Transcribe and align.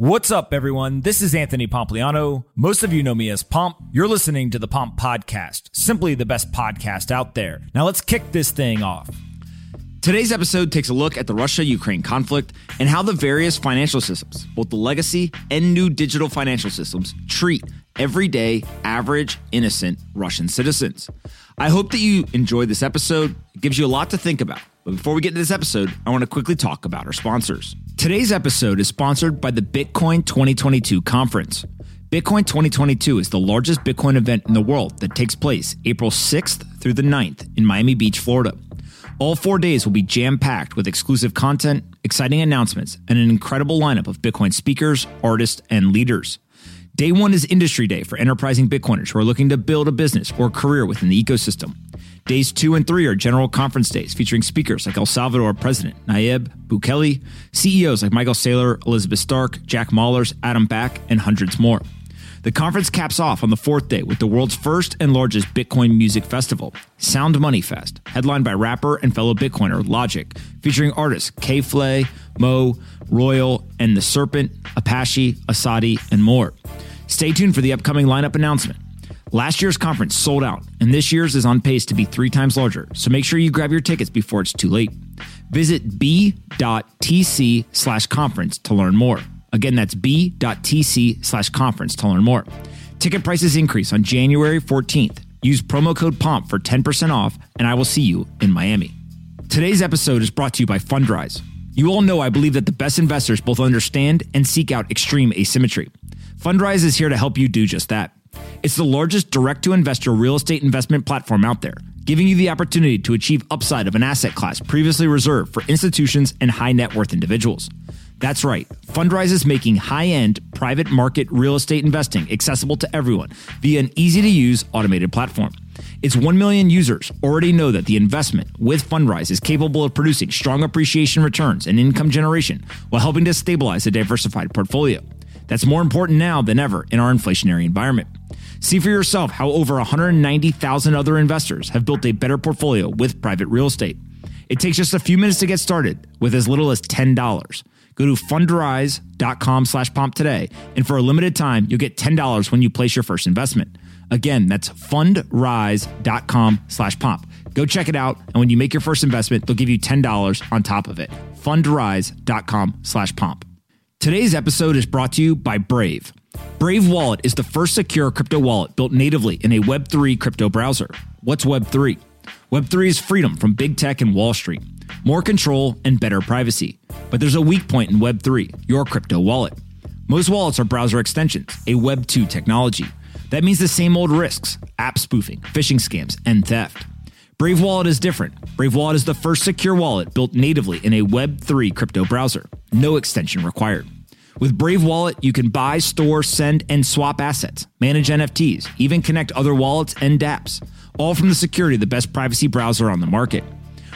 What's 0.00 0.30
up, 0.30 0.54
everyone? 0.54 1.00
This 1.00 1.20
is 1.20 1.34
Anthony 1.34 1.66
Pompliano. 1.66 2.44
Most 2.54 2.84
of 2.84 2.92
you 2.92 3.02
know 3.02 3.16
me 3.16 3.30
as 3.30 3.42
Pomp. 3.42 3.78
You're 3.90 4.06
listening 4.06 4.48
to 4.50 4.58
the 4.60 4.68
Pomp 4.68 4.96
Podcast, 4.96 5.70
simply 5.72 6.14
the 6.14 6.24
best 6.24 6.52
podcast 6.52 7.10
out 7.10 7.34
there. 7.34 7.62
Now 7.74 7.84
let's 7.84 8.00
kick 8.00 8.30
this 8.30 8.52
thing 8.52 8.80
off. 8.80 9.10
Today's 10.00 10.30
episode 10.30 10.70
takes 10.70 10.88
a 10.88 10.94
look 10.94 11.16
at 11.16 11.26
the 11.26 11.34
Russia 11.34 11.64
Ukraine 11.64 12.02
conflict 12.02 12.52
and 12.78 12.88
how 12.88 13.02
the 13.02 13.12
various 13.12 13.58
financial 13.58 14.00
systems, 14.00 14.46
both 14.54 14.70
the 14.70 14.76
legacy 14.76 15.32
and 15.50 15.74
new 15.74 15.90
digital 15.90 16.28
financial 16.28 16.70
systems, 16.70 17.12
treat 17.26 17.64
everyday, 17.98 18.62
average, 18.84 19.36
innocent 19.50 19.98
Russian 20.14 20.46
citizens. 20.46 21.10
I 21.58 21.70
hope 21.70 21.90
that 21.90 21.98
you 21.98 22.24
enjoyed 22.34 22.68
this 22.68 22.84
episode. 22.84 23.34
It 23.56 23.62
gives 23.62 23.76
you 23.76 23.84
a 23.84 23.88
lot 23.88 24.10
to 24.10 24.16
think 24.16 24.40
about. 24.40 24.60
But 24.88 24.96
before 24.96 25.12
we 25.12 25.20
get 25.20 25.32
to 25.32 25.34
this 25.34 25.50
episode, 25.50 25.92
I 26.06 26.10
want 26.10 26.22
to 26.22 26.26
quickly 26.26 26.56
talk 26.56 26.86
about 26.86 27.04
our 27.04 27.12
sponsors. 27.12 27.76
Today's 27.98 28.32
episode 28.32 28.80
is 28.80 28.88
sponsored 28.88 29.38
by 29.38 29.50
the 29.50 29.60
Bitcoin 29.60 30.24
2022 30.24 31.02
conference. 31.02 31.66
Bitcoin 32.08 32.46
2022 32.46 33.18
is 33.18 33.28
the 33.28 33.38
largest 33.38 33.84
Bitcoin 33.84 34.16
event 34.16 34.44
in 34.48 34.54
the 34.54 34.62
world 34.62 34.98
that 35.00 35.14
takes 35.14 35.34
place 35.34 35.76
April 35.84 36.10
6th 36.10 36.80
through 36.80 36.94
the 36.94 37.02
9th 37.02 37.54
in 37.58 37.66
Miami 37.66 37.94
Beach, 37.94 38.18
Florida. 38.18 38.54
All 39.18 39.36
four 39.36 39.58
days 39.58 39.84
will 39.84 39.92
be 39.92 40.00
jam 40.00 40.38
packed 40.38 40.74
with 40.74 40.88
exclusive 40.88 41.34
content, 41.34 41.84
exciting 42.02 42.40
announcements, 42.40 42.96
and 43.08 43.18
an 43.18 43.28
incredible 43.28 43.78
lineup 43.78 44.06
of 44.06 44.22
Bitcoin 44.22 44.54
speakers, 44.54 45.06
artists, 45.22 45.60
and 45.68 45.92
leaders. 45.92 46.38
Day 46.94 47.12
one 47.12 47.34
is 47.34 47.44
Industry 47.44 47.86
Day 47.86 48.04
for 48.04 48.16
enterprising 48.16 48.70
Bitcoiners 48.70 49.12
who 49.12 49.18
are 49.18 49.24
looking 49.24 49.50
to 49.50 49.58
build 49.58 49.86
a 49.86 49.92
business 49.92 50.32
or 50.38 50.48
career 50.48 50.86
within 50.86 51.10
the 51.10 51.22
ecosystem. 51.22 51.76
Days 52.28 52.52
two 52.52 52.74
and 52.74 52.86
three 52.86 53.06
are 53.06 53.14
general 53.14 53.48
conference 53.48 53.88
days 53.88 54.12
featuring 54.12 54.42
speakers 54.42 54.84
like 54.84 54.98
El 54.98 55.06
Salvador 55.06 55.54
President 55.54 55.96
Nayib 56.04 56.48
Bukele, 56.66 57.22
CEOs 57.52 58.02
like 58.02 58.12
Michael 58.12 58.34
Saylor, 58.34 58.86
Elizabeth 58.86 59.18
Stark, 59.18 59.62
Jack 59.62 59.92
Mallers, 59.92 60.34
Adam 60.42 60.66
Back, 60.66 61.00
and 61.08 61.20
hundreds 61.22 61.58
more. 61.58 61.80
The 62.42 62.52
conference 62.52 62.90
caps 62.90 63.18
off 63.18 63.42
on 63.42 63.48
the 63.48 63.56
fourth 63.56 63.88
day 63.88 64.02
with 64.02 64.18
the 64.18 64.26
world's 64.26 64.54
first 64.54 64.94
and 65.00 65.14
largest 65.14 65.46
Bitcoin 65.54 65.96
music 65.96 66.22
festival, 66.22 66.74
Sound 66.98 67.40
Money 67.40 67.62
Fest, 67.62 68.02
headlined 68.04 68.44
by 68.44 68.52
rapper 68.52 68.96
and 68.96 69.14
fellow 69.14 69.32
Bitcoiner 69.32 69.88
Logic, 69.88 70.30
featuring 70.60 70.92
artists 70.92 71.30
K 71.30 71.62
Flay, 71.62 72.04
MØ, 72.38 72.78
Royal, 73.08 73.66
and 73.80 73.96
The 73.96 74.02
Serpent, 74.02 74.52
Apashe, 74.74 75.38
Asadi, 75.46 75.98
and 76.12 76.22
more. 76.22 76.52
Stay 77.06 77.32
tuned 77.32 77.54
for 77.54 77.62
the 77.62 77.72
upcoming 77.72 78.04
lineup 78.04 78.34
announcement. 78.34 78.78
Last 79.32 79.60
year's 79.60 79.76
conference 79.76 80.16
sold 80.16 80.42
out, 80.42 80.62
and 80.80 80.92
this 80.92 81.12
year's 81.12 81.34
is 81.34 81.44
on 81.44 81.60
pace 81.60 81.84
to 81.86 81.94
be 81.94 82.06
three 82.06 82.30
times 82.30 82.56
larger, 82.56 82.88
so 82.94 83.10
make 83.10 83.26
sure 83.26 83.38
you 83.38 83.50
grab 83.50 83.70
your 83.70 83.80
tickets 83.80 84.08
before 84.08 84.40
it's 84.40 84.54
too 84.54 84.70
late. 84.70 84.90
Visit 85.50 85.98
b.tc 85.98 87.64
slash 87.72 88.06
conference 88.06 88.56
to 88.58 88.74
learn 88.74 88.96
more. 88.96 89.20
Again, 89.52 89.74
that's 89.74 89.94
b.tc 89.94 91.24
slash 91.24 91.50
conference 91.50 91.94
to 91.96 92.08
learn 92.08 92.24
more. 92.24 92.46
Ticket 93.00 93.22
prices 93.22 93.54
increase 93.54 93.92
on 93.92 94.02
January 94.02 94.60
14th. 94.60 95.18
Use 95.42 95.60
promo 95.60 95.94
code 95.94 96.18
POMP 96.18 96.48
for 96.48 96.58
10% 96.58 97.10
off, 97.10 97.38
and 97.58 97.68
I 97.68 97.74
will 97.74 97.84
see 97.84 98.02
you 98.02 98.26
in 98.40 98.50
Miami. 98.50 98.92
Today's 99.50 99.82
episode 99.82 100.22
is 100.22 100.30
brought 100.30 100.54
to 100.54 100.62
you 100.62 100.66
by 100.66 100.78
Fundrise. 100.78 101.42
You 101.72 101.88
all 101.88 102.00
know 102.02 102.20
I 102.20 102.30
believe 102.30 102.54
that 102.54 102.66
the 102.66 102.72
best 102.72 102.98
investors 102.98 103.40
both 103.40 103.60
understand 103.60 104.22
and 104.32 104.46
seek 104.46 104.72
out 104.72 104.90
extreme 104.90 105.32
asymmetry. 105.34 105.90
Fundrise 106.36 106.84
is 106.84 106.96
here 106.96 107.08
to 107.08 107.16
help 107.16 107.36
you 107.36 107.48
do 107.48 107.66
just 107.66 107.90
that. 107.90 108.12
It's 108.62 108.76
the 108.76 108.84
largest 108.84 109.30
direct 109.30 109.62
to 109.64 109.72
investor 109.72 110.12
real 110.12 110.34
estate 110.34 110.62
investment 110.62 111.06
platform 111.06 111.44
out 111.44 111.62
there, 111.62 111.74
giving 112.04 112.26
you 112.26 112.34
the 112.34 112.50
opportunity 112.50 112.98
to 112.98 113.14
achieve 113.14 113.44
upside 113.50 113.86
of 113.86 113.94
an 113.94 114.02
asset 114.02 114.34
class 114.34 114.60
previously 114.60 115.06
reserved 115.06 115.52
for 115.52 115.62
institutions 115.68 116.34
and 116.40 116.50
high 116.50 116.72
net 116.72 116.94
worth 116.94 117.12
individuals. 117.12 117.68
That's 118.18 118.42
right. 118.44 118.68
Fundrise 118.86 119.30
is 119.30 119.46
making 119.46 119.76
high 119.76 120.06
end 120.06 120.40
private 120.52 120.90
market 120.90 121.28
real 121.30 121.54
estate 121.54 121.84
investing 121.84 122.30
accessible 122.32 122.76
to 122.78 122.96
everyone 122.96 123.30
via 123.60 123.78
an 123.78 123.90
easy 123.94 124.20
to 124.22 124.28
use 124.28 124.64
automated 124.72 125.12
platform. 125.12 125.52
Its 126.02 126.16
1 126.16 126.36
million 126.36 126.68
users 126.68 127.12
already 127.22 127.52
know 127.52 127.70
that 127.70 127.86
the 127.86 127.96
investment 127.96 128.48
with 128.58 128.88
Fundrise 128.88 129.30
is 129.30 129.38
capable 129.38 129.84
of 129.84 129.94
producing 129.94 130.32
strong 130.32 130.64
appreciation 130.64 131.22
returns 131.22 131.68
and 131.68 131.78
income 131.78 132.10
generation 132.10 132.64
while 132.90 133.00
helping 133.00 133.24
to 133.24 133.34
stabilize 133.34 133.86
a 133.86 133.90
diversified 133.92 134.52
portfolio. 134.52 135.00
That's 135.46 135.64
more 135.64 135.80
important 135.80 136.18
now 136.18 136.42
than 136.42 136.58
ever 136.58 136.86
in 136.90 136.98
our 136.98 137.12
inflationary 137.12 137.64
environment. 137.64 138.08
See 138.60 138.78
for 138.78 138.88
yourself 138.88 139.30
how 139.30 139.50
over 139.50 139.76
190,000 139.76 140.94
other 140.94 141.18
investors 141.18 141.70
have 141.70 141.84
built 141.84 142.04
a 142.04 142.12
better 142.12 142.38
portfolio 142.38 142.88
with 142.88 143.22
private 143.22 143.46
real 143.48 143.66
estate. 143.66 143.96
It 144.48 144.60
takes 144.60 144.76
just 144.76 144.94
a 144.94 144.98
few 144.98 145.18
minutes 145.18 145.38
to 145.40 145.46
get 145.46 145.60
started 145.60 146.06
with 146.20 146.34
as 146.34 146.48
little 146.48 146.70
as 146.70 146.80
$10. 146.80 147.62
Go 147.94 148.06
to 148.06 148.12
fundrise.com 148.12 149.64
slash 149.66 149.92
pomp 149.92 150.14
today, 150.14 150.48
and 150.76 150.86
for 150.86 150.96
a 150.96 151.02
limited 151.02 151.34
time, 151.34 151.66
you'll 151.68 151.78
get 151.78 151.96
$10 151.96 152.52
when 152.52 152.62
you 152.62 152.70
place 152.70 152.94
your 152.94 153.02
first 153.02 153.26
investment. 153.26 153.76
Again, 154.10 154.46
that's 154.46 154.68
fundrise.com 154.68 156.60
slash 156.68 156.98
pomp. 156.98 157.28
Go 157.54 157.66
check 157.66 157.88
it 157.88 157.96
out, 157.96 158.16
and 158.18 158.36
when 158.36 158.50
you 158.50 158.56
make 158.56 158.72
your 158.72 158.80
first 158.80 159.02
investment, 159.02 159.46
they'll 159.46 159.56
give 159.56 159.68
you 159.68 159.78
$10 159.78 160.52
on 160.52 160.62
top 160.62 160.86
of 160.86 160.98
it. 160.98 161.10
Fundrise.com 161.40 162.78
slash 162.82 163.14
pomp. 163.16 163.44
Today's 164.00 164.34
episode 164.34 164.76
is 164.76 164.86
brought 164.86 165.12
to 165.14 165.22
you 165.22 165.34
by 165.34 165.58
Brave. 165.58 166.12
Brave 166.58 166.88
Wallet 166.88 167.20
is 167.22 167.34
the 167.34 167.44
first 167.44 167.74
secure 167.74 168.10
crypto 168.10 168.38
wallet 168.38 168.74
built 168.74 168.92
natively 168.92 169.36
in 169.36 169.52
a 169.52 169.60
Web3 169.60 170.18
crypto 170.18 170.48
browser. 170.48 170.88
What's 171.22 171.44
Web3? 171.44 171.98
Web3 172.50 172.88
is 172.88 172.98
freedom 172.98 173.36
from 173.36 173.54
big 173.54 173.76
tech 173.76 174.00
and 174.00 174.14
Wall 174.14 174.34
Street, 174.34 174.62
more 175.04 175.22
control, 175.22 175.76
and 175.84 176.00
better 176.00 176.20
privacy. 176.20 176.78
But 177.10 177.20
there's 177.20 177.34
a 177.36 177.40
weak 177.40 177.68
point 177.68 177.90
in 177.90 177.98
Web3 177.98 178.64
your 178.68 178.84
crypto 178.84 179.20
wallet. 179.20 179.54
Most 180.08 180.30
wallets 180.30 180.58
are 180.58 180.64
browser 180.64 180.98
extensions, 180.98 181.54
a 181.66 181.74
Web2 181.74 182.28
technology. 182.28 182.86
That 183.30 183.44
means 183.44 183.58
the 183.58 183.68
same 183.68 183.96
old 183.96 184.10
risks 184.10 184.58
app 184.78 184.98
spoofing, 184.98 185.40
phishing 185.40 185.78
scams, 185.78 186.18
and 186.24 186.46
theft. 186.46 186.86
Brave 187.36 187.60
Wallet 187.62 187.86
is 187.86 188.00
different. 188.00 188.34
Brave 188.56 188.74
Wallet 188.74 188.96
is 188.96 189.04
the 189.04 189.14
first 189.14 189.44
secure 189.44 189.74
wallet 189.74 190.12
built 190.12 190.34
natively 190.34 190.78
in 190.78 190.92
a 190.92 191.02
Web3 191.02 191.74
crypto 191.76 192.04
browser. 192.04 192.48
No 192.72 192.96
extension 192.96 193.44
required. 193.44 193.86
With 194.40 194.56
Brave 194.56 194.84
Wallet, 194.84 195.16
you 195.20 195.32
can 195.32 195.48
buy, 195.48 195.78
store, 195.78 196.22
send, 196.22 196.62
and 196.68 196.86
swap 196.86 197.20
assets, 197.20 197.66
manage 197.80 198.08
NFTs, 198.08 198.68
even 198.78 199.02
connect 199.02 199.32
other 199.32 199.52
wallets 199.52 199.96
and 200.00 200.20
dApps, 200.20 200.64
all 200.96 201.16
from 201.16 201.28
the 201.28 201.34
security 201.34 201.74
of 201.74 201.80
the 201.80 201.86
best 201.86 202.12
privacy 202.12 202.46
browser 202.46 202.88
on 202.88 203.00
the 203.00 203.06
market. 203.06 203.42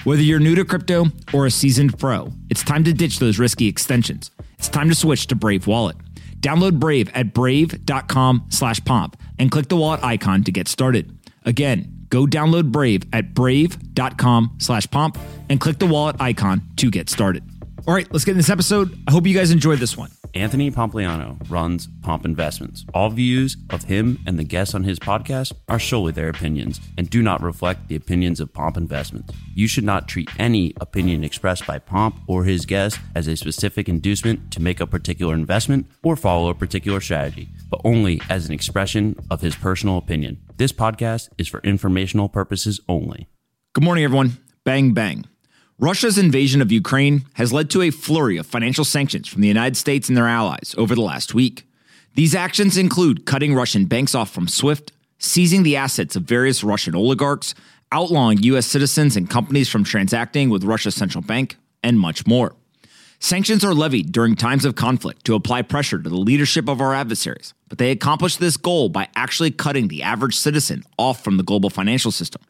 Whether 0.02 0.22
you're 0.22 0.40
new 0.40 0.56
to 0.56 0.64
crypto 0.64 1.06
or 1.32 1.46
a 1.46 1.50
seasoned 1.50 1.96
pro, 1.96 2.32
it's 2.50 2.64
time 2.64 2.82
to 2.84 2.92
ditch 2.92 3.20
those 3.20 3.38
risky 3.38 3.68
extensions. 3.68 4.32
It's 4.58 4.68
time 4.68 4.88
to 4.88 4.96
switch 4.96 5.28
to 5.28 5.36
Brave 5.36 5.68
Wallet. 5.68 5.96
Download 6.40 6.80
Brave 6.80 7.08
at 7.14 7.32
brave.com 7.34 8.46
slash 8.48 8.84
pomp 8.84 9.16
and 9.38 9.48
click 9.48 9.68
the 9.68 9.76
wallet 9.76 10.02
icon 10.02 10.42
to 10.42 10.50
get 10.50 10.66
started. 10.66 11.16
Again, 11.44 12.06
go 12.08 12.26
download 12.26 12.72
Brave 12.72 13.04
at 13.12 13.32
brave.com 13.32 14.56
slash 14.58 14.90
pomp 14.90 15.18
and 15.48 15.60
click 15.60 15.78
the 15.78 15.86
wallet 15.86 16.16
icon 16.18 16.62
to 16.78 16.90
get 16.90 17.08
started. 17.08 17.44
All 17.86 17.94
right, 17.94 18.10
let's 18.12 18.24
get 18.24 18.32
in 18.32 18.38
this 18.38 18.50
episode. 18.50 18.98
I 19.06 19.12
hope 19.12 19.24
you 19.24 19.34
guys 19.34 19.52
enjoyed 19.52 19.78
this 19.78 19.96
one. 19.96 20.10
Anthony 20.34 20.70
Pompliano 20.70 21.38
runs 21.50 21.88
Pomp 22.00 22.24
Investments. 22.24 22.86
All 22.94 23.10
views 23.10 23.56
of 23.68 23.84
him 23.84 24.18
and 24.26 24.38
the 24.38 24.44
guests 24.44 24.74
on 24.74 24.84
his 24.84 24.98
podcast 24.98 25.52
are 25.68 25.78
solely 25.78 26.12
their 26.12 26.30
opinions 26.30 26.80
and 26.96 27.10
do 27.10 27.22
not 27.22 27.42
reflect 27.42 27.88
the 27.88 27.96
opinions 27.96 28.40
of 28.40 28.52
Pomp 28.52 28.78
Investments. 28.78 29.34
You 29.54 29.68
should 29.68 29.84
not 29.84 30.08
treat 30.08 30.30
any 30.38 30.72
opinion 30.80 31.22
expressed 31.22 31.66
by 31.66 31.78
Pomp 31.78 32.18
or 32.26 32.44
his 32.44 32.64
guests 32.64 32.98
as 33.14 33.26
a 33.26 33.36
specific 33.36 33.90
inducement 33.90 34.50
to 34.52 34.62
make 34.62 34.80
a 34.80 34.86
particular 34.86 35.34
investment 35.34 35.86
or 36.02 36.16
follow 36.16 36.48
a 36.48 36.54
particular 36.54 37.00
strategy, 37.02 37.50
but 37.68 37.82
only 37.84 38.20
as 38.30 38.46
an 38.46 38.54
expression 38.54 39.16
of 39.30 39.42
his 39.42 39.54
personal 39.54 39.98
opinion. 39.98 40.40
This 40.56 40.72
podcast 40.72 41.28
is 41.36 41.48
for 41.48 41.60
informational 41.60 42.30
purposes 42.30 42.80
only. 42.88 43.28
Good 43.74 43.84
morning, 43.84 44.04
everyone. 44.04 44.38
Bang, 44.64 44.92
bang. 44.92 45.26
Russia's 45.82 46.16
invasion 46.16 46.62
of 46.62 46.70
Ukraine 46.70 47.24
has 47.34 47.52
led 47.52 47.68
to 47.70 47.82
a 47.82 47.90
flurry 47.90 48.36
of 48.36 48.46
financial 48.46 48.84
sanctions 48.84 49.26
from 49.26 49.42
the 49.42 49.48
United 49.48 49.76
States 49.76 50.08
and 50.08 50.16
their 50.16 50.28
allies 50.28 50.76
over 50.78 50.94
the 50.94 51.00
last 51.00 51.34
week. 51.34 51.66
These 52.14 52.36
actions 52.36 52.76
include 52.76 53.26
cutting 53.26 53.52
Russian 53.52 53.86
banks 53.86 54.14
off 54.14 54.30
from 54.30 54.46
SWIFT, 54.46 54.92
seizing 55.18 55.64
the 55.64 55.74
assets 55.74 56.14
of 56.14 56.22
various 56.22 56.62
Russian 56.62 56.94
oligarchs, 56.94 57.56
outlawing 57.90 58.44
U.S. 58.44 58.66
citizens 58.66 59.16
and 59.16 59.28
companies 59.28 59.68
from 59.68 59.82
transacting 59.82 60.50
with 60.50 60.62
Russia's 60.62 60.94
central 60.94 61.20
bank, 61.20 61.56
and 61.82 61.98
much 61.98 62.28
more. 62.28 62.54
Sanctions 63.18 63.64
are 63.64 63.74
levied 63.74 64.12
during 64.12 64.36
times 64.36 64.64
of 64.64 64.76
conflict 64.76 65.24
to 65.24 65.34
apply 65.34 65.62
pressure 65.62 66.00
to 66.00 66.08
the 66.08 66.14
leadership 66.14 66.68
of 66.68 66.80
our 66.80 66.94
adversaries, 66.94 67.54
but 67.68 67.78
they 67.78 67.90
accomplish 67.90 68.36
this 68.36 68.56
goal 68.56 68.88
by 68.88 69.08
actually 69.16 69.50
cutting 69.50 69.88
the 69.88 70.04
average 70.04 70.36
citizen 70.36 70.84
off 70.96 71.24
from 71.24 71.38
the 71.38 71.42
global 71.42 71.70
financial 71.70 72.12
system. 72.12 72.40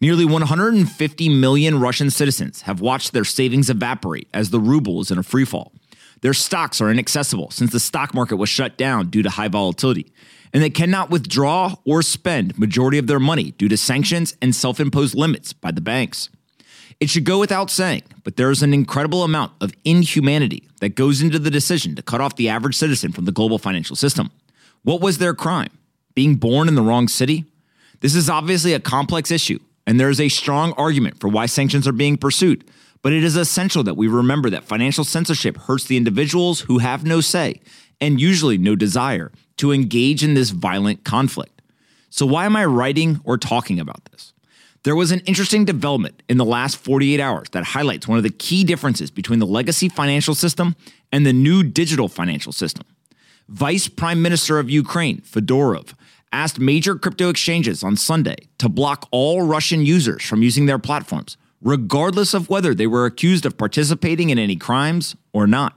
Nearly 0.00 0.24
150 0.24 1.28
million 1.28 1.80
Russian 1.80 2.10
citizens 2.10 2.62
have 2.62 2.80
watched 2.80 3.12
their 3.12 3.24
savings 3.24 3.68
evaporate 3.68 4.28
as 4.32 4.50
the 4.50 4.60
ruble 4.60 5.00
is 5.00 5.10
in 5.10 5.18
a 5.18 5.22
freefall. 5.22 5.72
Their 6.20 6.34
stocks 6.34 6.80
are 6.80 6.88
inaccessible 6.88 7.50
since 7.50 7.72
the 7.72 7.80
stock 7.80 8.14
market 8.14 8.36
was 8.36 8.48
shut 8.48 8.76
down 8.76 9.10
due 9.10 9.24
to 9.24 9.30
high 9.30 9.48
volatility, 9.48 10.12
and 10.52 10.62
they 10.62 10.70
cannot 10.70 11.10
withdraw 11.10 11.74
or 11.84 12.02
spend 12.02 12.56
majority 12.56 12.98
of 12.98 13.08
their 13.08 13.18
money 13.18 13.50
due 13.52 13.68
to 13.68 13.76
sanctions 13.76 14.36
and 14.40 14.54
self-imposed 14.54 15.16
limits 15.16 15.52
by 15.52 15.72
the 15.72 15.80
banks. 15.80 16.28
It 17.00 17.10
should 17.10 17.24
go 17.24 17.40
without 17.40 17.68
saying, 17.68 18.02
but 18.22 18.36
there 18.36 18.52
is 18.52 18.62
an 18.62 18.72
incredible 18.72 19.24
amount 19.24 19.52
of 19.60 19.72
inhumanity 19.84 20.68
that 20.80 20.94
goes 20.94 21.20
into 21.20 21.40
the 21.40 21.50
decision 21.50 21.96
to 21.96 22.02
cut 22.02 22.20
off 22.20 22.36
the 22.36 22.48
average 22.48 22.76
citizen 22.76 23.10
from 23.10 23.24
the 23.24 23.32
global 23.32 23.58
financial 23.58 23.96
system. 23.96 24.30
What 24.84 25.00
was 25.00 25.18
their 25.18 25.34
crime? 25.34 25.70
Being 26.14 26.36
born 26.36 26.68
in 26.68 26.76
the 26.76 26.82
wrong 26.82 27.08
city? 27.08 27.46
This 28.00 28.14
is 28.14 28.30
obviously 28.30 28.74
a 28.74 28.80
complex 28.80 29.32
issue, 29.32 29.58
and 29.88 29.98
there 29.98 30.10
is 30.10 30.20
a 30.20 30.28
strong 30.28 30.74
argument 30.74 31.18
for 31.18 31.28
why 31.28 31.46
sanctions 31.46 31.88
are 31.88 31.92
being 31.92 32.18
pursued. 32.18 32.62
But 33.00 33.14
it 33.14 33.24
is 33.24 33.36
essential 33.36 33.82
that 33.84 33.96
we 33.96 34.06
remember 34.06 34.50
that 34.50 34.64
financial 34.64 35.02
censorship 35.02 35.56
hurts 35.56 35.84
the 35.84 35.96
individuals 35.96 36.60
who 36.60 36.76
have 36.76 37.06
no 37.06 37.22
say 37.22 37.62
and 37.98 38.20
usually 38.20 38.58
no 38.58 38.76
desire 38.76 39.32
to 39.56 39.72
engage 39.72 40.22
in 40.22 40.34
this 40.34 40.50
violent 40.50 41.04
conflict. 41.04 41.62
So, 42.10 42.26
why 42.26 42.44
am 42.44 42.54
I 42.54 42.66
writing 42.66 43.20
or 43.24 43.38
talking 43.38 43.80
about 43.80 44.04
this? 44.12 44.34
There 44.82 44.94
was 44.94 45.10
an 45.10 45.20
interesting 45.20 45.64
development 45.64 46.22
in 46.28 46.36
the 46.36 46.44
last 46.44 46.76
48 46.76 47.18
hours 47.18 47.48
that 47.52 47.64
highlights 47.64 48.06
one 48.06 48.18
of 48.18 48.24
the 48.24 48.30
key 48.30 48.64
differences 48.64 49.10
between 49.10 49.38
the 49.38 49.46
legacy 49.46 49.88
financial 49.88 50.34
system 50.34 50.76
and 51.10 51.24
the 51.24 51.32
new 51.32 51.62
digital 51.62 52.08
financial 52.08 52.52
system. 52.52 52.84
Vice 53.48 53.88
Prime 53.88 54.20
Minister 54.20 54.58
of 54.58 54.68
Ukraine, 54.68 55.22
Fedorov, 55.22 55.94
asked 56.32 56.58
major 56.58 56.94
crypto 56.94 57.28
exchanges 57.28 57.82
on 57.82 57.96
Sunday 57.96 58.36
to 58.58 58.68
block 58.68 59.08
all 59.10 59.42
Russian 59.42 59.84
users 59.84 60.24
from 60.24 60.42
using 60.42 60.66
their 60.66 60.78
platforms, 60.78 61.36
regardless 61.62 62.34
of 62.34 62.48
whether 62.48 62.74
they 62.74 62.86
were 62.86 63.06
accused 63.06 63.46
of 63.46 63.58
participating 63.58 64.30
in 64.30 64.38
any 64.38 64.56
crimes 64.56 65.16
or 65.32 65.46
not. 65.46 65.74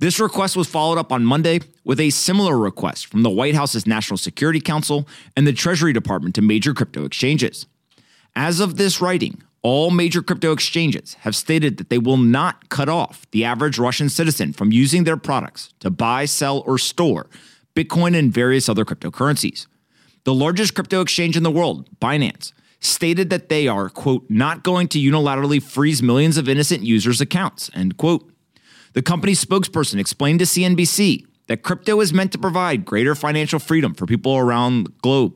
This 0.00 0.20
request 0.20 0.56
was 0.56 0.68
followed 0.68 0.98
up 0.98 1.10
on 1.10 1.24
Monday 1.24 1.60
with 1.84 1.98
a 1.98 2.10
similar 2.10 2.56
request 2.56 3.06
from 3.06 3.22
the 3.22 3.30
White 3.30 3.56
House's 3.56 3.86
National 3.86 4.16
Security 4.16 4.60
Council 4.60 5.08
and 5.36 5.46
the 5.46 5.52
Treasury 5.52 5.92
Department 5.92 6.36
to 6.36 6.42
major 6.42 6.72
crypto 6.72 7.04
exchanges. 7.04 7.66
As 8.36 8.60
of 8.60 8.76
this 8.76 9.00
writing, 9.00 9.42
all 9.62 9.90
major 9.90 10.22
crypto 10.22 10.52
exchanges 10.52 11.14
have 11.20 11.34
stated 11.34 11.78
that 11.78 11.90
they 11.90 11.98
will 11.98 12.16
not 12.16 12.68
cut 12.68 12.88
off 12.88 13.26
the 13.32 13.44
average 13.44 13.76
Russian 13.76 14.08
citizen 14.08 14.52
from 14.52 14.70
using 14.70 15.02
their 15.02 15.16
products 15.16 15.74
to 15.80 15.90
buy, 15.90 16.26
sell, 16.26 16.62
or 16.64 16.78
store 16.78 17.26
Bitcoin 17.78 18.18
and 18.18 18.32
various 18.32 18.68
other 18.68 18.84
cryptocurrencies. 18.84 19.68
The 20.24 20.34
largest 20.34 20.74
crypto 20.74 21.00
exchange 21.00 21.36
in 21.36 21.44
the 21.44 21.50
world, 21.50 21.88
Binance, 22.00 22.52
stated 22.80 23.30
that 23.30 23.48
they 23.48 23.68
are, 23.68 23.88
quote, 23.88 24.24
not 24.28 24.64
going 24.64 24.88
to 24.88 24.98
unilaterally 24.98 25.62
freeze 25.62 26.02
millions 26.02 26.36
of 26.36 26.48
innocent 26.48 26.82
users' 26.82 27.20
accounts, 27.20 27.70
end 27.74 27.96
quote. 27.96 28.28
The 28.94 29.02
company's 29.02 29.44
spokesperson 29.44 30.00
explained 30.00 30.40
to 30.40 30.44
CNBC 30.44 31.24
that 31.46 31.62
crypto 31.62 32.00
is 32.00 32.12
meant 32.12 32.32
to 32.32 32.38
provide 32.38 32.84
greater 32.84 33.14
financial 33.14 33.60
freedom 33.60 33.94
for 33.94 34.06
people 34.06 34.36
around 34.36 34.84
the 34.84 34.92
globe 35.02 35.34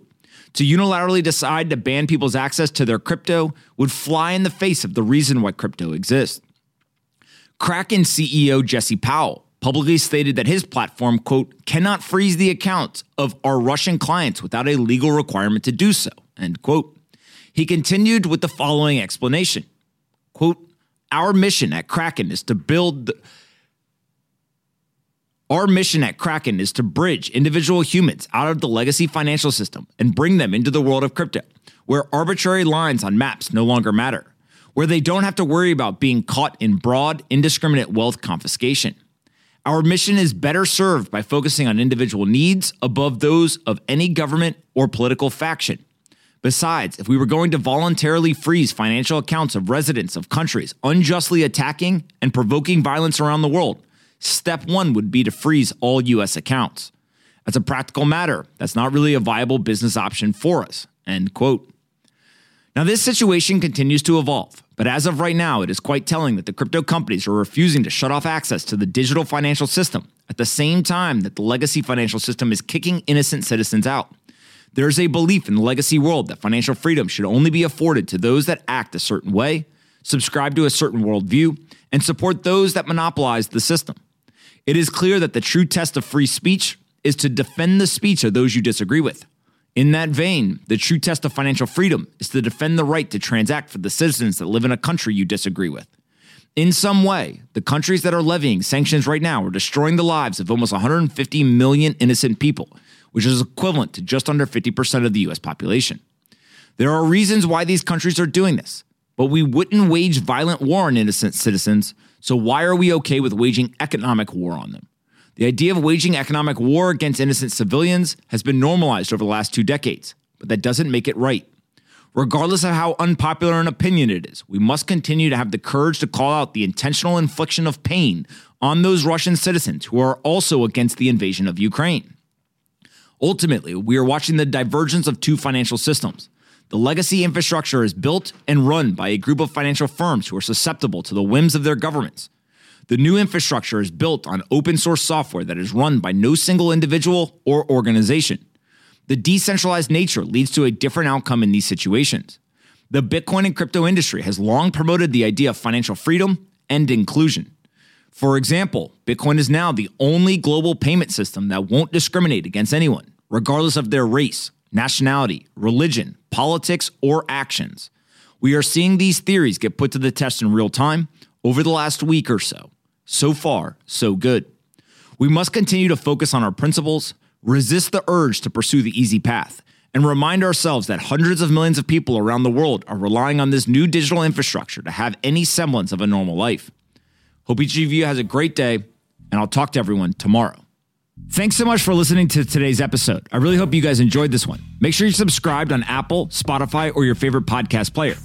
to 0.54 0.64
unilaterally 0.64 1.22
decide 1.22 1.70
to 1.70 1.76
ban 1.76 2.06
people's 2.08 2.34
access 2.34 2.70
to 2.72 2.84
their 2.84 2.98
crypto 2.98 3.54
would 3.76 3.92
fly 3.92 4.32
in 4.32 4.42
the 4.42 4.50
face 4.50 4.84
of 4.84 4.94
the 4.94 5.02
reason 5.02 5.42
why 5.42 5.52
crypto 5.52 5.92
exists. 5.92 6.40
Kraken 7.58 8.02
CEO 8.02 8.64
Jesse 8.64 8.96
Powell 8.96 9.41
publicly 9.62 9.96
stated 9.96 10.36
that 10.36 10.46
his 10.46 10.64
platform, 10.64 11.20
quote, 11.20 11.64
cannot 11.64 12.02
freeze 12.02 12.36
the 12.36 12.50
accounts 12.50 13.04
of 13.16 13.34
our 13.44 13.58
Russian 13.58 13.98
clients 13.98 14.42
without 14.42 14.68
a 14.68 14.74
legal 14.74 15.12
requirement 15.12 15.64
to 15.64 15.72
do 15.72 15.94
so, 15.94 16.10
end 16.36 16.60
quote. 16.60 16.94
He 17.52 17.64
continued 17.64 18.26
with 18.26 18.42
the 18.42 18.48
following 18.48 19.00
explanation 19.00 19.64
quote, 20.34 20.58
Our 21.10 21.32
mission 21.32 21.72
at 21.72 21.88
Kraken 21.88 22.30
is 22.30 22.42
to 22.44 22.54
build. 22.54 23.06
The, 23.06 23.14
our 25.48 25.66
mission 25.66 26.02
at 26.02 26.18
Kraken 26.18 26.60
is 26.60 26.72
to 26.72 26.82
bridge 26.82 27.28
individual 27.30 27.82
humans 27.82 28.26
out 28.32 28.48
of 28.48 28.62
the 28.62 28.68
legacy 28.68 29.06
financial 29.06 29.52
system 29.52 29.86
and 29.98 30.14
bring 30.14 30.38
them 30.38 30.54
into 30.54 30.70
the 30.70 30.80
world 30.80 31.04
of 31.04 31.14
crypto, 31.14 31.40
where 31.84 32.04
arbitrary 32.12 32.64
lines 32.64 33.04
on 33.04 33.18
maps 33.18 33.52
no 33.52 33.62
longer 33.62 33.92
matter, 33.92 34.26
where 34.72 34.86
they 34.86 35.00
don't 35.00 35.24
have 35.24 35.34
to 35.34 35.44
worry 35.44 35.70
about 35.70 36.00
being 36.00 36.22
caught 36.22 36.56
in 36.58 36.76
broad, 36.76 37.22
indiscriminate 37.28 37.90
wealth 37.90 38.22
confiscation. 38.22 38.94
Our 39.64 39.82
mission 39.82 40.18
is 40.18 40.34
better 40.34 40.64
served 40.64 41.12
by 41.12 41.22
focusing 41.22 41.68
on 41.68 41.78
individual 41.78 42.26
needs 42.26 42.72
above 42.82 43.20
those 43.20 43.58
of 43.58 43.80
any 43.86 44.08
government 44.08 44.56
or 44.74 44.88
political 44.88 45.30
faction. 45.30 45.84
Besides, 46.42 46.98
if 46.98 47.08
we 47.08 47.16
were 47.16 47.26
going 47.26 47.52
to 47.52 47.58
voluntarily 47.58 48.34
freeze 48.34 48.72
financial 48.72 49.18
accounts 49.18 49.54
of 49.54 49.70
residents 49.70 50.16
of 50.16 50.28
countries 50.28 50.74
unjustly 50.82 51.44
attacking 51.44 52.02
and 52.20 52.34
provoking 52.34 52.82
violence 52.82 53.20
around 53.20 53.42
the 53.42 53.48
world, 53.48 53.80
step 54.18 54.66
one 54.66 54.92
would 54.94 55.12
be 55.12 55.22
to 55.22 55.30
freeze 55.30 55.72
all 55.80 56.00
US 56.00 56.36
accounts. 56.36 56.90
As 57.46 57.54
a 57.54 57.60
practical 57.60 58.04
matter, 58.04 58.46
that's 58.58 58.74
not 58.74 58.92
really 58.92 59.14
a 59.14 59.20
viable 59.20 59.58
business 59.58 59.96
option 59.96 60.32
for 60.32 60.64
us. 60.64 60.88
End 61.06 61.34
quote. 61.34 61.68
Now, 62.74 62.82
this 62.82 63.02
situation 63.02 63.60
continues 63.60 64.02
to 64.04 64.18
evolve, 64.18 64.61
but 64.76 64.86
as 64.86 65.06
of 65.06 65.20
right 65.20 65.36
now, 65.36 65.62
it 65.62 65.70
is 65.70 65.80
quite 65.80 66.06
telling 66.06 66.36
that 66.36 66.46
the 66.46 66.52
crypto 66.52 66.82
companies 66.82 67.26
are 67.26 67.32
refusing 67.32 67.82
to 67.84 67.90
shut 67.90 68.10
off 68.10 68.24
access 68.24 68.64
to 68.64 68.76
the 68.76 68.86
digital 68.86 69.24
financial 69.24 69.66
system 69.66 70.08
at 70.30 70.38
the 70.38 70.46
same 70.46 70.82
time 70.82 71.20
that 71.20 71.36
the 71.36 71.42
legacy 71.42 71.82
financial 71.82 72.18
system 72.18 72.52
is 72.52 72.62
kicking 72.62 73.00
innocent 73.06 73.44
citizens 73.44 73.86
out. 73.86 74.14
There 74.72 74.88
is 74.88 74.98
a 74.98 75.08
belief 75.08 75.48
in 75.48 75.56
the 75.56 75.60
legacy 75.60 75.98
world 75.98 76.28
that 76.28 76.40
financial 76.40 76.74
freedom 76.74 77.06
should 77.06 77.26
only 77.26 77.50
be 77.50 77.62
afforded 77.62 78.08
to 78.08 78.18
those 78.18 78.46
that 78.46 78.62
act 78.66 78.94
a 78.94 78.98
certain 78.98 79.32
way, 79.32 79.66
subscribe 80.02 80.56
to 80.56 80.64
a 80.64 80.70
certain 80.70 81.02
worldview, 81.02 81.58
and 81.92 82.02
support 82.02 82.42
those 82.42 82.72
that 82.72 82.86
monopolize 82.86 83.48
the 83.48 83.60
system. 83.60 83.96
It 84.66 84.76
is 84.76 84.88
clear 84.88 85.20
that 85.20 85.34
the 85.34 85.40
true 85.42 85.66
test 85.66 85.96
of 85.98 86.04
free 86.04 86.26
speech 86.26 86.78
is 87.04 87.16
to 87.16 87.28
defend 87.28 87.80
the 87.80 87.86
speech 87.86 88.24
of 88.24 88.32
those 88.32 88.54
you 88.54 88.62
disagree 88.62 89.00
with. 89.00 89.26
In 89.74 89.92
that 89.92 90.10
vein, 90.10 90.60
the 90.66 90.76
true 90.76 90.98
test 90.98 91.24
of 91.24 91.32
financial 91.32 91.66
freedom 91.66 92.08
is 92.18 92.28
to 92.30 92.42
defend 92.42 92.78
the 92.78 92.84
right 92.84 93.10
to 93.10 93.18
transact 93.18 93.70
for 93.70 93.78
the 93.78 93.90
citizens 93.90 94.38
that 94.38 94.46
live 94.46 94.64
in 94.64 94.72
a 94.72 94.76
country 94.76 95.14
you 95.14 95.24
disagree 95.24 95.68
with. 95.68 95.86
In 96.54 96.72
some 96.72 97.04
way, 97.04 97.42
the 97.54 97.62
countries 97.62 98.02
that 98.02 98.12
are 98.12 98.22
levying 98.22 98.60
sanctions 98.60 99.06
right 99.06 99.22
now 99.22 99.42
are 99.42 99.50
destroying 99.50 99.96
the 99.96 100.04
lives 100.04 100.38
of 100.38 100.50
almost 100.50 100.72
150 100.72 101.44
million 101.44 101.94
innocent 101.98 102.38
people, 102.38 102.68
which 103.12 103.24
is 103.24 103.40
equivalent 103.40 103.94
to 103.94 104.02
just 104.02 104.28
under 104.28 104.46
50% 104.46 105.06
of 105.06 105.14
the 105.14 105.20
US 105.20 105.38
population. 105.38 106.00
There 106.76 106.90
are 106.90 107.04
reasons 107.04 107.46
why 107.46 107.64
these 107.64 107.82
countries 107.82 108.20
are 108.20 108.26
doing 108.26 108.56
this, 108.56 108.84
but 109.16 109.26
we 109.26 109.42
wouldn't 109.42 109.90
wage 109.90 110.20
violent 110.20 110.60
war 110.60 110.84
on 110.84 110.98
innocent 110.98 111.34
citizens 111.34 111.94
so, 112.22 112.36
why 112.36 112.62
are 112.62 112.76
we 112.76 112.94
okay 112.94 113.18
with 113.18 113.32
waging 113.32 113.74
economic 113.80 114.32
war 114.32 114.52
on 114.52 114.70
them? 114.70 114.86
The 115.36 115.46
idea 115.46 115.72
of 115.72 115.82
waging 115.82 116.16
economic 116.16 116.60
war 116.60 116.90
against 116.90 117.20
innocent 117.20 117.52
civilians 117.52 118.16
has 118.28 118.42
been 118.42 118.60
normalized 118.60 119.12
over 119.12 119.24
the 119.24 119.30
last 119.30 119.54
two 119.54 119.62
decades, 119.62 120.14
but 120.38 120.48
that 120.48 120.60
doesn't 120.62 120.90
make 120.90 121.08
it 121.08 121.16
right. 121.16 121.46
Regardless 122.14 122.62
of 122.64 122.74
how 122.74 122.94
unpopular 122.98 123.54
an 123.54 123.66
opinion 123.66 124.10
it 124.10 124.26
is, 124.26 124.46
we 124.46 124.58
must 124.58 124.86
continue 124.86 125.30
to 125.30 125.36
have 125.36 125.50
the 125.50 125.58
courage 125.58 125.98
to 126.00 126.06
call 126.06 126.30
out 126.30 126.52
the 126.52 126.64
intentional 126.64 127.16
infliction 127.16 127.66
of 127.66 127.82
pain 127.82 128.26
on 128.60 128.82
those 128.82 129.06
Russian 129.06 129.34
citizens 129.34 129.86
who 129.86 129.98
are 129.98 130.16
also 130.16 130.64
against 130.64 130.98
the 130.98 131.08
invasion 131.08 131.48
of 131.48 131.58
Ukraine. 131.58 132.14
Ultimately, 133.22 133.74
we 133.74 133.96
are 133.96 134.04
watching 134.04 134.36
the 134.36 134.44
divergence 134.44 135.06
of 135.06 135.20
two 135.20 135.38
financial 135.38 135.78
systems 135.78 136.28
the 136.72 136.78
legacy 136.78 137.22
infrastructure 137.22 137.84
is 137.84 137.92
built 137.92 138.32
and 138.48 138.66
run 138.66 138.92
by 138.92 139.10
a 139.10 139.18
group 139.18 139.40
of 139.40 139.50
financial 139.50 139.86
firms 139.86 140.28
who 140.28 140.36
are 140.38 140.40
susceptible 140.40 141.02
to 141.02 141.12
the 141.12 141.22
whims 141.22 141.54
of 141.54 141.64
their 141.64 141.76
governments. 141.76 142.30
The 142.92 142.98
new 142.98 143.16
infrastructure 143.16 143.80
is 143.80 143.90
built 143.90 144.26
on 144.26 144.42
open 144.50 144.76
source 144.76 145.00
software 145.00 145.44
that 145.44 145.56
is 145.56 145.72
run 145.72 146.00
by 146.00 146.12
no 146.12 146.34
single 146.34 146.70
individual 146.70 147.40
or 147.46 147.64
organization. 147.70 148.44
The 149.06 149.16
decentralized 149.16 149.90
nature 149.90 150.26
leads 150.26 150.50
to 150.50 150.66
a 150.66 150.70
different 150.70 151.08
outcome 151.08 151.42
in 151.42 151.52
these 151.52 151.64
situations. 151.64 152.38
The 152.90 153.02
Bitcoin 153.02 153.46
and 153.46 153.56
crypto 153.56 153.86
industry 153.86 154.20
has 154.20 154.38
long 154.38 154.72
promoted 154.72 155.10
the 155.10 155.24
idea 155.24 155.48
of 155.48 155.56
financial 155.56 155.94
freedom 155.94 156.46
and 156.68 156.90
inclusion. 156.90 157.56
For 158.10 158.36
example, 158.36 158.92
Bitcoin 159.06 159.38
is 159.38 159.48
now 159.48 159.72
the 159.72 159.88
only 159.98 160.36
global 160.36 160.74
payment 160.74 161.12
system 161.12 161.48
that 161.48 161.70
won't 161.70 161.92
discriminate 161.92 162.44
against 162.44 162.74
anyone, 162.74 163.14
regardless 163.30 163.78
of 163.78 163.90
their 163.90 164.06
race, 164.06 164.50
nationality, 164.70 165.46
religion, 165.56 166.18
politics, 166.30 166.90
or 167.00 167.24
actions. 167.26 167.88
We 168.42 168.52
are 168.52 168.60
seeing 168.60 168.98
these 168.98 169.20
theories 169.20 169.56
get 169.56 169.78
put 169.78 169.92
to 169.92 169.98
the 169.98 170.12
test 170.12 170.42
in 170.42 170.52
real 170.52 170.68
time 170.68 171.08
over 171.42 171.62
the 171.62 171.70
last 171.70 172.02
week 172.02 172.28
or 172.28 172.38
so. 172.38 172.68
So 173.04 173.32
far, 173.32 173.76
so 173.84 174.16
good. 174.16 174.46
We 175.18 175.28
must 175.28 175.52
continue 175.52 175.88
to 175.88 175.96
focus 175.96 176.34
on 176.34 176.42
our 176.42 176.52
principles, 176.52 177.14
resist 177.42 177.92
the 177.92 178.04
urge 178.08 178.40
to 178.42 178.50
pursue 178.50 178.82
the 178.82 178.98
easy 178.98 179.18
path, 179.18 179.62
and 179.94 180.06
remind 180.06 180.42
ourselves 180.42 180.86
that 180.86 181.02
hundreds 181.02 181.40
of 181.40 181.50
millions 181.50 181.78
of 181.78 181.86
people 181.86 182.16
around 182.16 182.42
the 182.42 182.50
world 182.50 182.84
are 182.88 182.96
relying 182.96 183.40
on 183.40 183.50
this 183.50 183.68
new 183.68 183.86
digital 183.86 184.22
infrastructure 184.22 184.82
to 184.82 184.90
have 184.90 185.16
any 185.22 185.44
semblance 185.44 185.92
of 185.92 186.00
a 186.00 186.06
normal 186.06 186.36
life. 186.36 186.70
Hope 187.44 187.60
each 187.60 187.76
of 187.76 187.92
you 187.92 188.04
has 188.06 188.18
a 188.18 188.24
great 188.24 188.54
day, 188.54 188.74
and 188.74 189.40
I'll 189.40 189.46
talk 189.46 189.72
to 189.72 189.78
everyone 189.78 190.12
tomorrow. 190.14 190.56
Thanks 191.30 191.56
so 191.56 191.64
much 191.64 191.82
for 191.82 191.94
listening 191.94 192.28
to 192.28 192.44
today's 192.44 192.80
episode. 192.80 193.28
I 193.32 193.36
really 193.36 193.56
hope 193.56 193.74
you 193.74 193.82
guys 193.82 194.00
enjoyed 194.00 194.30
this 194.30 194.46
one. 194.46 194.62
Make 194.80 194.94
sure 194.94 195.06
you're 195.06 195.14
subscribed 195.14 195.72
on 195.72 195.82
Apple, 195.84 196.28
Spotify, 196.28 196.94
or 196.94 197.04
your 197.04 197.14
favorite 197.14 197.46
podcast 197.46 197.94
player. 197.94 198.16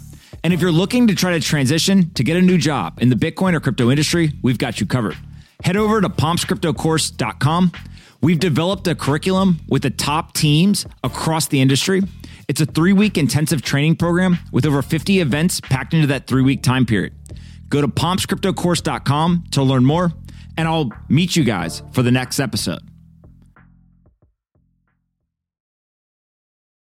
And 0.48 0.54
if 0.54 0.62
you're 0.62 0.72
looking 0.72 1.08
to 1.08 1.14
try 1.14 1.34
to 1.34 1.42
transition 1.42 2.10
to 2.14 2.24
get 2.24 2.38
a 2.38 2.42
new 2.42 2.58
job 2.58 3.00
in 3.02 3.10
the 3.10 3.18
Bitcoin 3.18 3.54
or 3.54 3.60
crypto 3.60 3.92
industry, 3.92 4.32
we've 4.42 4.58
got 4.58 4.80
you 4.80 4.86
covered. 4.88 5.18
Head 5.62 5.76
over 5.76 6.00
to 6.00 6.08
pompscryptocourse.com. 6.08 7.74
We've 8.22 8.40
developed 8.40 8.88
a 8.88 8.96
curriculum 8.96 9.60
with 9.68 9.82
the 9.82 9.90
top 9.90 10.34
teams 10.34 10.86
across 11.04 11.48
the 11.50 11.60
industry 11.60 12.04
It's 12.48 12.62
a 12.62 12.66
three 12.66 12.94
week 12.94 13.18
intensive 13.18 13.62
training 13.62 13.98
program 13.98 14.40
with 14.54 14.66
over 14.66 14.82
50 14.82 15.20
events 15.20 15.60
packed 15.60 15.94
into 15.94 16.08
that 16.08 16.28
three 16.28 16.44
week 16.44 16.64
time 16.64 16.86
period. 16.86 17.14
Go 17.68 17.82
to 17.82 17.90
pompscryptocourse.com 17.90 19.48
to 19.52 19.64
learn 19.64 19.84
more, 19.84 20.14
and 20.56 20.66
I'll 20.66 20.94
meet 21.10 21.36
you 21.36 21.44
guys 21.44 21.84
for 21.92 22.04
the 22.04 22.12
next 22.12 22.40
episode. 22.40 22.80